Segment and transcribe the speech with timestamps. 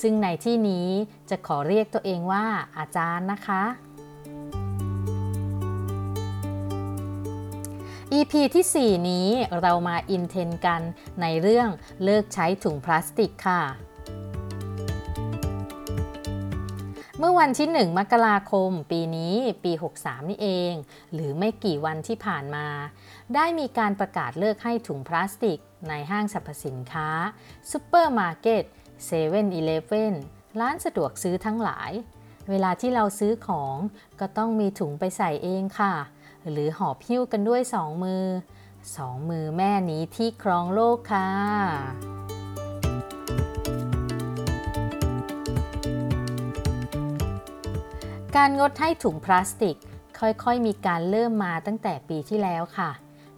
[0.00, 0.88] ซึ่งในที่นี้
[1.30, 2.44] จะขอเรียกตัวเองว่า
[2.78, 3.62] อาจารย์นะคะ
[8.12, 9.28] EP ที่ 4 นี้
[9.60, 10.82] เรามา in trend กัน
[11.20, 11.68] ในเรื่อง
[12.04, 13.62] เลิกใช้ถุงพลาสติกค่ะ
[17.18, 20.72] เมื่อวันที่ 1 มกราคม ปีนี้ปี 63 นี่เอง
[21.12, 22.66] หรือไม่กี่วันที่ผ่านมา
[23.34, 27.08] ได้มีการประกาศเลิกให้ถุงพลาสติกในห้างสรรพสินค้า
[27.70, 28.64] ซูเปอร์มาร์เก็ต
[29.04, 30.14] เซเว่นอีเลฟเว่น
[30.60, 31.90] ร้านสะดวกซื้อทั้งหลาย
[32.50, 33.76] เวลาที่เราซื้อของ
[34.20, 35.94] ก็ต้องมีถุงไปใส่เองค่ะ
[36.50, 38.24] หรือหอบหิ้วกันด้วยสองมือ
[38.96, 41.28] สองมือแม่นี้ที่ครองโลกค่ะ
[48.36, 49.76] การงดให้ถุงพลาสติก
[50.18, 52.90] ค่อยๆ มีการเริ่มมาตั้งแต่ปีที่แล้วค่ะ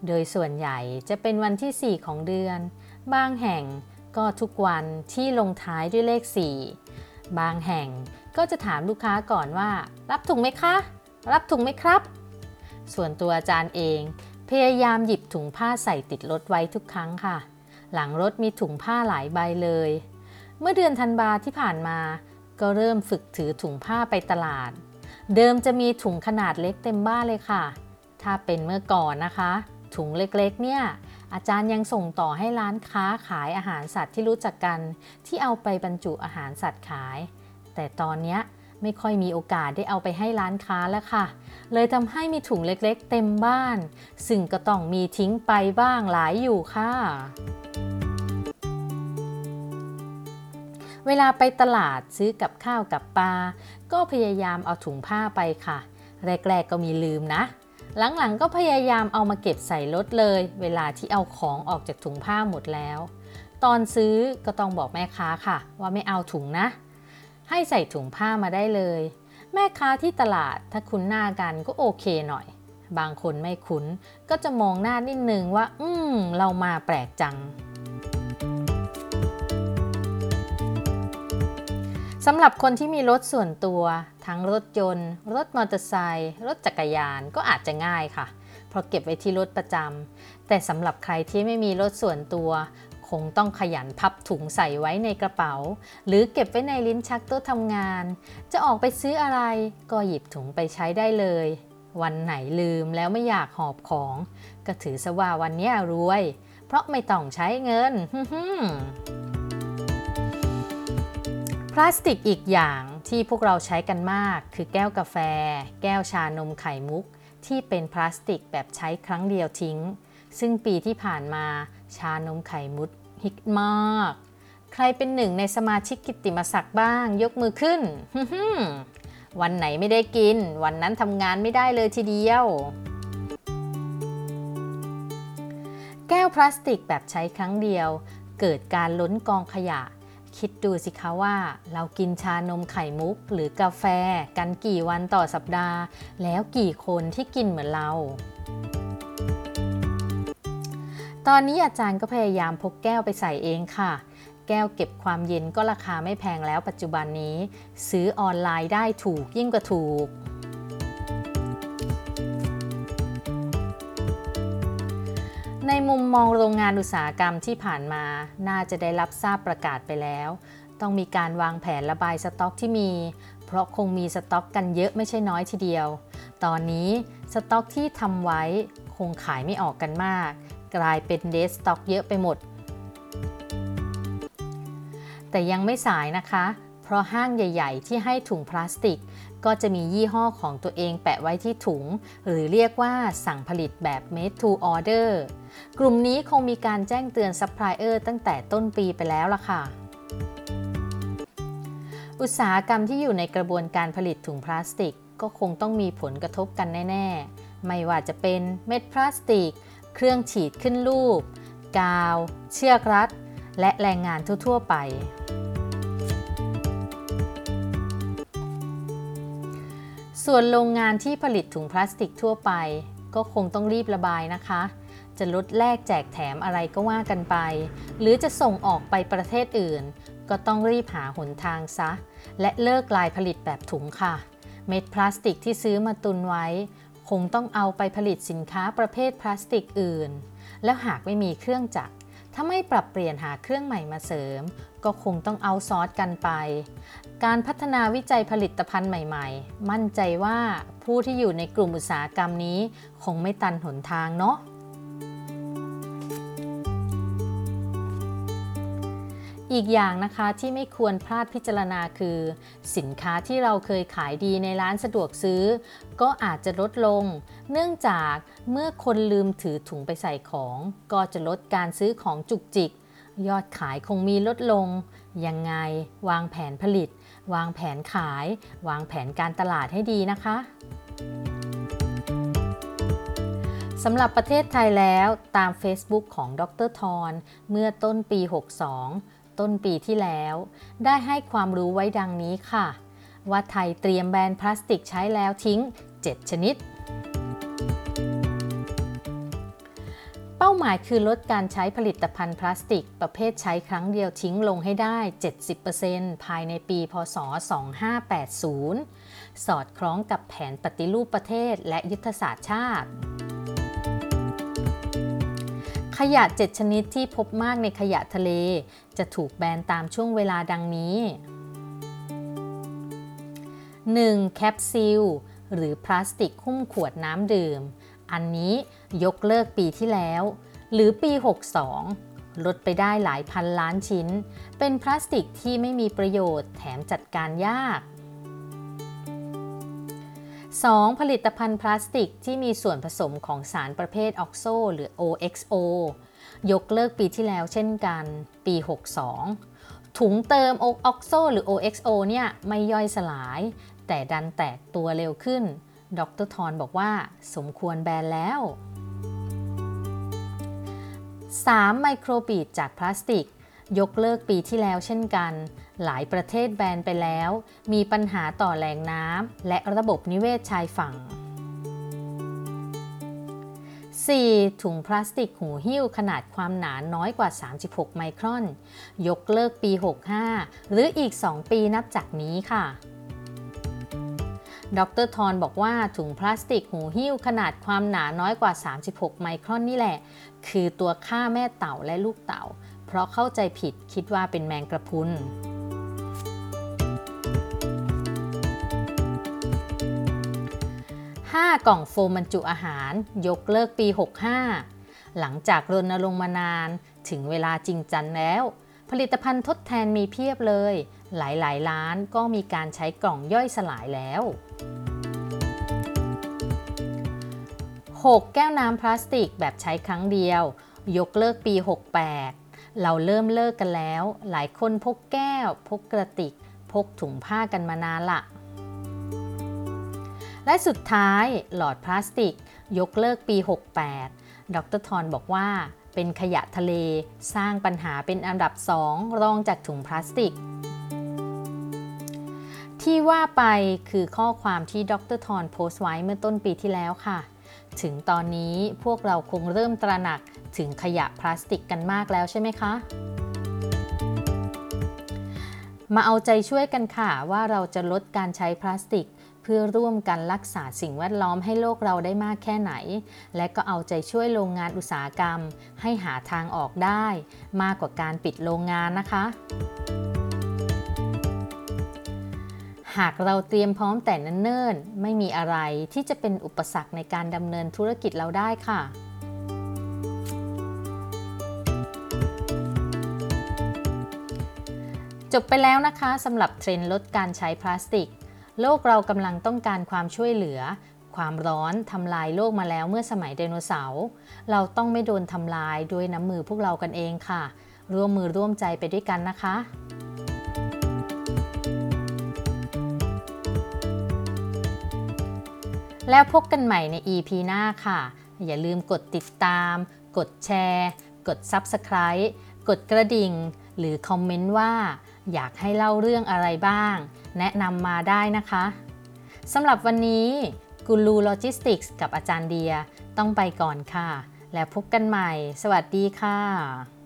[0.07, 2.59] โดยส่วนใหญ่จะเป็นวันที่ 4 ของเดือน
[3.15, 3.65] บางแห่ง
[4.17, 6.23] ก็ทุกวันที่ลงท้ายด้วยเลข
[6.79, 7.89] 4 บางแห่ง
[8.37, 9.71] ก็จะถามลูกค้าก่อนว่า
[10.11, 10.75] รับถุงไหมคะ
[11.33, 12.01] รับถุงไหมครับ
[12.95, 14.01] ส่วนตัวอาจารย์เอง
[14.51, 17.37] พยายามหยิบถุงผ้าใส่ติดรถไว้ทุกครั้งค่ะ
[17.95, 19.91] หลังรถมีถุงผ้าหลายใบเลย
[20.61, 21.99] เมื่อเดือนธันวาที่ผ่านมา
[22.61, 24.71] ก็เริ่มฝึกถือถุงผ้าไปตลาด
[25.37, 27.65] เดิมจะมีถุงขนาดเล็กเต็มบ้านเลยค่ะ
[28.23, 29.53] ถ้าเป็นเมื่อก่อนนะคะ
[29.97, 30.83] ถุงเล็กๆเนี่ย
[31.35, 34.81] อาจารย์ยังส่งต่อให้ร้านค้าขายอาหารสัตว์ที่รู้จักกัน
[35.27, 37.19] ที่เอาไปบรรจุอาหารสัตว์ขาย
[37.75, 38.39] แต่ตอนนี้
[38.83, 41.25] ไม่ค่อยมีโอกาสได้เอาไปให้ร้านค้าแล้วค่ะ
[41.73, 43.79] เลยทำให้มีถุงเล็กๆ เต็มบ้าน
[44.29, 46.93] ซึ่งก็ต้องมีทิ้งไปบ้างหลายอยู่ค่ะ
[51.07, 53.33] เวลาไปตลาดซื้อกับข้าวกับปลา
[53.93, 55.79] ก็พยายามเอาถุงผ้าไปค่ะ
[56.49, 57.43] แรกๆก็มีลืมนะ
[57.99, 62.99] หลังๆก็พยายามเอามาเก็บใส่รถเลย เวลาที่เอาของออกจากถุงผ้าหมดแล้ว
[63.65, 64.15] ตอนซื้อ
[64.47, 66.67] ก็ต้องบอกแม่ค้าค่ะ ว่าไม่เอาถุงนะ
[67.51, 69.01] ให้ใส่ถุงผ้ามาได้เลย
[69.55, 72.47] แม่ค้าที่ตลาดถ้าคุ้นหน้ากันก็โอเคหน่อย
[72.99, 73.85] บางคนไม่คุ้น
[74.31, 77.37] ก็จะมองหน้านิดนึงว่า อืมเรามาแปลกจัง
[82.27, 83.83] สำหรับคนที่มีรถส่วนตัว
[84.27, 88.27] ทั้งรถยนต์ รถมอเตอร์ไซค์รถจักรยานก็อาจจะง่ายค่ะ
[88.69, 92.51] เพราะเก็บไว้ที่รถประจำแต่สำหรับใครที่ไม่มีรถส่วนตัว
[93.09, 95.55] คงต้องขยันพับถุงใส่ไว้ในกระเป๋า
[96.07, 98.05] หรือเก็บไว้ในลิ้นชักโต๊ะทำงาน
[98.53, 99.41] จะออกไปซื้ออะไร
[99.91, 101.47] ก็หยิบถุงไปใช้ได้เลย
[102.03, 104.15] วันไหนลืมแล้วไม่อยากหอบของ
[104.67, 106.23] ก็ถือซะว่าวันนี้รวย
[106.67, 107.93] เพราะไม่ต้องใช้เงิน
[111.75, 115.17] พลาสติกอีกอย่างที่พวกเราใช้กันมาก คือแก้วกาแฟ
[115.83, 117.05] แก้วชานมไข่มุก
[117.47, 119.79] ที่เป็นพลาสติกแบบใช้ครั้งเดียวทิ้ง
[120.39, 121.47] ซึ่งปีที่ผ่านมา
[121.97, 122.91] ชานมไข่มุก
[123.23, 124.13] ฮิตมาก
[124.73, 127.81] ใครเป็นหนึ่งในสมาชิกกิตติมศักดิ์บ้าง ยกมือขึ้น
[129.41, 132.45] วันไหนไม่ได้กิน วันนั้นทำงานไม่ได้เลยทีเดียว
[136.09, 137.89] แก้วพลาสติกแบบใช้ครั้งเดียว
[138.41, 139.81] เกิดการล้นกองขยะ
[140.39, 141.37] คิดดูสิคะว่า
[141.73, 143.85] เรากินชานมไข่มุก หรือกาแฟ
[144.39, 145.79] กันกี่วันต่อสัปดาห์
[146.23, 147.91] แล้วกี่คนที่กินเหมือนเรา
[151.29, 153.93] ตอนนี้อาจารย์ก็พยายามพกแก้วไปใส่เองค่ะ
[154.49, 157.37] แก้วเก็บความเย็นก็ราคาไม่แพงแล้วปัจจุบันนี้
[157.91, 160.07] ซื้อออนไลน์ได้ถูกยิ่งกว่าถูก
[165.73, 168.05] ในมุมมองโรงงานอุตสาหกรรมที่ผ่านมา
[168.49, 170.29] น่าจะได้รับทราบประกาศไปแล้ว
[170.81, 172.91] ต้องมีการวางแผนระบายสต็อกที่มี
[173.47, 175.87] เพราะคงมีสต็อกกันเยอะไม่ใช่น้อยทีเดียว
[176.45, 176.89] ตอนนี้
[177.35, 178.43] สต็อกที่ทำไว้
[178.97, 180.31] คงขายไม่ออกกันมาก
[180.77, 182.37] กลายเป็นเดสต็อกเยอะไปหมด
[185.31, 186.45] แต่ยังไม่สายนะคะ
[186.93, 188.99] ราะห้างใหญ่ ๆ ที่ให้ถุงพลาสติก
[189.45, 191.85] ก็จะมียี่ห้อของตัวเองแปะไว้ที่ถุง
[192.27, 192.93] หรือเรียกว่า
[193.27, 195.09] สั่งผลิตแบบ made to order
[195.79, 199.63] กลุ่มนี้คงมีการแจ้งเตือนซัพพลายเออร์ตั้งแต่ต้นปีไปแล้วล่ะค่ะ
[202.21, 207.07] อุตสาหกรรมที่อยู่ในกระบวนการผลิตถุงพลาสติก ก็คงต้องมีผลกระทบกันแน่
[207.37, 209.51] ๆ ไม่ว่าจะเป็นเม็ดพลาสติก
[209.95, 211.21] เครื่องฉีดขึ้นรูป
[211.79, 212.17] กาว
[212.53, 213.09] เชือกรัด
[213.61, 214.75] และแรงงานทั่ว ๆ ไป
[220.27, 222.53] ส่วนโรงงานที่ผลิตถุงพลาสติกทั่วไป
[223.15, 224.63] ก็คงต้องรีบระบายนะคะ
[225.19, 227.37] จะลดแลกแจกแถมอะไรก็ว่ากันไป
[228.01, 229.83] หรือจะส่งออกไปประเทศอื่น
[230.31, 231.91] ก็ต้องรีบหาหนทางซะ
[232.41, 234.15] และเลิกลายผลิตแบบถุงค่ะ
[234.69, 236.47] เม็ดพลาสติกที่ซื้อมาตุนไว้
[237.11, 240.11] คงต้องเอาไปผลิตสินค้าประเภทพลาสติกอื่น
[240.65, 241.95] แล้วหากไม่มีเครื่องจักร
[242.35, 244.43] ถ้าไม่ปรับเปลี่ยนหาเครื่องใหม่มาเสริม
[244.85, 246.29] ก็คงต้องเอาซอสกันไป
[247.25, 250.39] การพัฒนาวิจัยผลิตภัณฑ์ใหม่ๆ มั่นใจว่า
[250.85, 252.59] ผู้ที่อยู่ในกลุ่มอุตสาหกรรมนี้
[253.05, 254.37] คงไม่ตันหนทางเนาะ
[259.55, 262.19] อีกอย่างนะคะที่ไม่ควรพลาดพิจารณาคือ
[262.77, 265.43] สินค้าที่เราเคยขายดีในร้านสะดวกซื้อ
[266.01, 267.05] ก็อาจจะลดลง
[267.53, 268.15] เนื่องจาก
[268.51, 270.57] เมื่อคนลืมถือถุงไปใส่ของ
[270.93, 272.71] ก็จะลดการซื้อของจุกจิก
[273.29, 274.67] ยอดขายคงมีลดลง
[275.27, 275.55] ยังไง
[276.09, 276.89] วางแผนผลิต
[277.35, 278.27] วางแผนขาย
[278.69, 280.37] วางแผนการตลาดให้ดีนะคะ
[283.85, 287.13] สำหรับประเทศไทยแล้วตาม Facebook ของดรทอน
[287.51, 290.35] เมื่อต้นปี 62 ต้นปีที่แล้ว
[290.85, 292.67] ได้ให้ความรู้ไว้ดังนี้ค่ะ
[293.31, 295.61] ว่าไทยเตรียมแบนพลาสติกใช้แล้วทิ้ง
[295.95, 296.55] 7 ชนิด
[300.39, 304.99] เป้าหมายคือลดการใช้ผลิตภัณฑ์พลาสติก ประเภทใช้ครั้งเดียวทิ้งลงให้ได้
[305.63, 307.17] 70%ภายในปี พศ
[308.51, 312.89] 2580 สอดคล้องกับแผนปฏิรูปประเทศและยุทธศาสตร์ชาติ
[316.05, 318.31] ขยะ 7 ชนิดที่พบมากในขยะทะเล
[318.99, 320.97] จะถูกแบนตามช่วงเวลาดังนี้
[321.87, 324.35] 1.
[324.35, 325.03] แคปซิล
[325.55, 327.61] หรือพลาสติกหุ้มขวดน้ำดื่ม
[328.13, 328.55] อันนี้
[329.05, 330.23] ยกเลิกปีที่แล้ว
[330.73, 331.13] หรือปี
[331.79, 334.09] 62 ลดไปได้หลายพันล้านชิ้น
[334.59, 337.81] เป็นพลาสติกที่ไม่มีประโยชน์แถมจัดการยาก
[340.59, 341.01] 2.
[341.01, 345.55] ผลิตภัณฑ์พลาสติกที่มีส่วนผสมของสารประเภทออกโซหรือ OXO
[346.53, 348.05] ยกเลิกปีที่แล้วเช่นกัน
[348.47, 348.55] ปี
[349.27, 353.41] 62 ถุงเติมออกโซหรือ OXO เนี่ยไม่ย่อยสลาย
[353.87, 355.43] แต่ดันแตกตัวเร็วขึ้น
[355.99, 356.91] ดรทอนบอกว่า
[357.35, 358.41] สมควรแบนแล้ว
[359.31, 361.81] 3.
[361.81, 363.27] ไมโครบีดจากพลาสติก
[363.79, 365.33] ยกเลิกปีที่แล้วเช่นกัน
[365.85, 367.31] หลายประเทศแบนไปแล้ว
[367.73, 370.95] มีปัญหาต่อแหล่งน้ำและระบบนิเวศชายฝั่ง
[374.13, 374.63] 4.
[374.63, 377.29] ถุงพลาสติกหูหิ้วขนาดความหนาน้อยกว่า
[377.63, 378.45] 36 ไมครอน
[379.09, 379.73] ยกเลิกปี
[380.23, 382.65] 65 หรืออีก 2 ปีนับจากนี้ค่ะ
[384.79, 388.53] ดรทอนบอกว่าถุงพลาสติกหูหิ้วขนาดความหนาน้อยกว่า
[388.87, 389.97] 36 ไมครอนนี่แหละ
[390.49, 392.45] คือตัวฆ่าแม่เต่าและลูกเต่า
[392.87, 395.09] เพราะเข้าใจผิดคิดว่าเป็นแมงกระพุน
[401.31, 402.93] 5 กล่องโฟมบรรจุอาหาร
[403.27, 403.87] ยกเลิกปี
[404.53, 406.69] 65 หลังจากรณรงค์มานาน
[407.09, 408.43] ถึงเวลาจริงจันแล้ว
[408.91, 410.75] ผลิตภัณฑ์ทดแทนมีเพียบเลย
[411.17, 414.23] หลายๆ ร้านก็มีการใช้กล่องย่อยสลายแล้ว
[417.43, 418.35] 6.
[418.35, 420.43] แก้วน้ำพลาสติกแบบใช้ครั้งเดียว
[420.99, 421.55] ยกเลิกปี
[422.19, 426.33] 68 เราเริ่มเลิกกันแล้ว หลายคนพกแก้ว พกกระติก
[426.73, 428.21] พกถุงผ้ากันมานานละ
[430.51, 431.27] และสุดท้าย
[431.57, 432.35] หลอดพลาสติก
[432.79, 433.37] ยกเลิกปี
[433.97, 435.49] 68 ดรทอนบอกว่า
[435.95, 436.73] เป็นขยะทะเล
[437.35, 440.33] สร้างปัญหาเป็นอันดับสองรองจากถุงพลาสติก
[442.83, 443.43] ที่ว่าไป
[443.91, 447.19] คือข้อความที่ดรทอนโพสต์ไว้เมื่อต้นปีที่แล้วค่ะ
[447.83, 448.55] ถึงตอนนี้
[448.85, 450.21] พวกเราคงเริ่มตระหนัก
[450.57, 452.73] ถึงขยะพลาสติกกันมากแล้วใช่ไหมคะ
[455.95, 459.07] มาเอาใจช่วยกันค่ะว่าเราจะลดการใช้พลาสติก
[459.43, 462.73] เพื่อร่วมกันรักษาสิ่งแวดล้อมให้โลกเราได้มากแค่ไหน
[463.37, 465.39] และก็เอาใจช่วยโรงงานอุตสาหกรรม
[465.83, 467.07] ให้หาทางออกได้
[467.63, 469.25] มากกว่าการปิดโรงงานนะคะ
[472.99, 475.57] หากเราเตรียมพร้อมแต่นเนิ่นๆไม่มีอะไร
[475.93, 478.81] ที่จะเป็นอุปสรรคในการดำเนินธุรกิจเราได้ค่ะ
[485.33, 488.09] จบไปแล้วนะคะสำหรับเทรนด์ลดการใช้พลาสติก
[488.61, 490.61] โลกเรากำลังต้องการความช่วยเหลือ
[491.17, 494.05] ความร้อนทำลายโลกมาแล้วเมื่อสมัยไดโนเสาร์
[494.51, 497.43] เราต้องไม่โดนทำลายด้วยน้ำมือพวกเรากันเองค่ะ
[497.95, 499.55] ร่วมมือร่วมใจไปด้วยกันนะคะ
[506.11, 508.01] แล้วพบกันใหม่ใน EP หน้าค่ะ
[508.47, 509.75] อย่าลืมกดติดตาม
[510.17, 510.89] กดแชร์
[511.29, 512.27] กด Subscribe
[512.69, 513.33] กดกระดิ่ง
[513.79, 514.73] หรือ comment ว่า
[515.35, 516.97] อยากให้เล่าเรื่องอะไรบ้าง
[517.39, 518.65] แนะนำมาได้นะคะ
[519.53, 520.29] สำหรับวันนี้
[520.87, 522.73] กูรูโลจิสติกส์กับอาจารย์เดีย
[523.19, 524.11] ต้องไปก่อนค่ะ
[524.55, 525.31] แล้วพบกันใหม่
[525.63, 527.00] สวัสดีค่ะ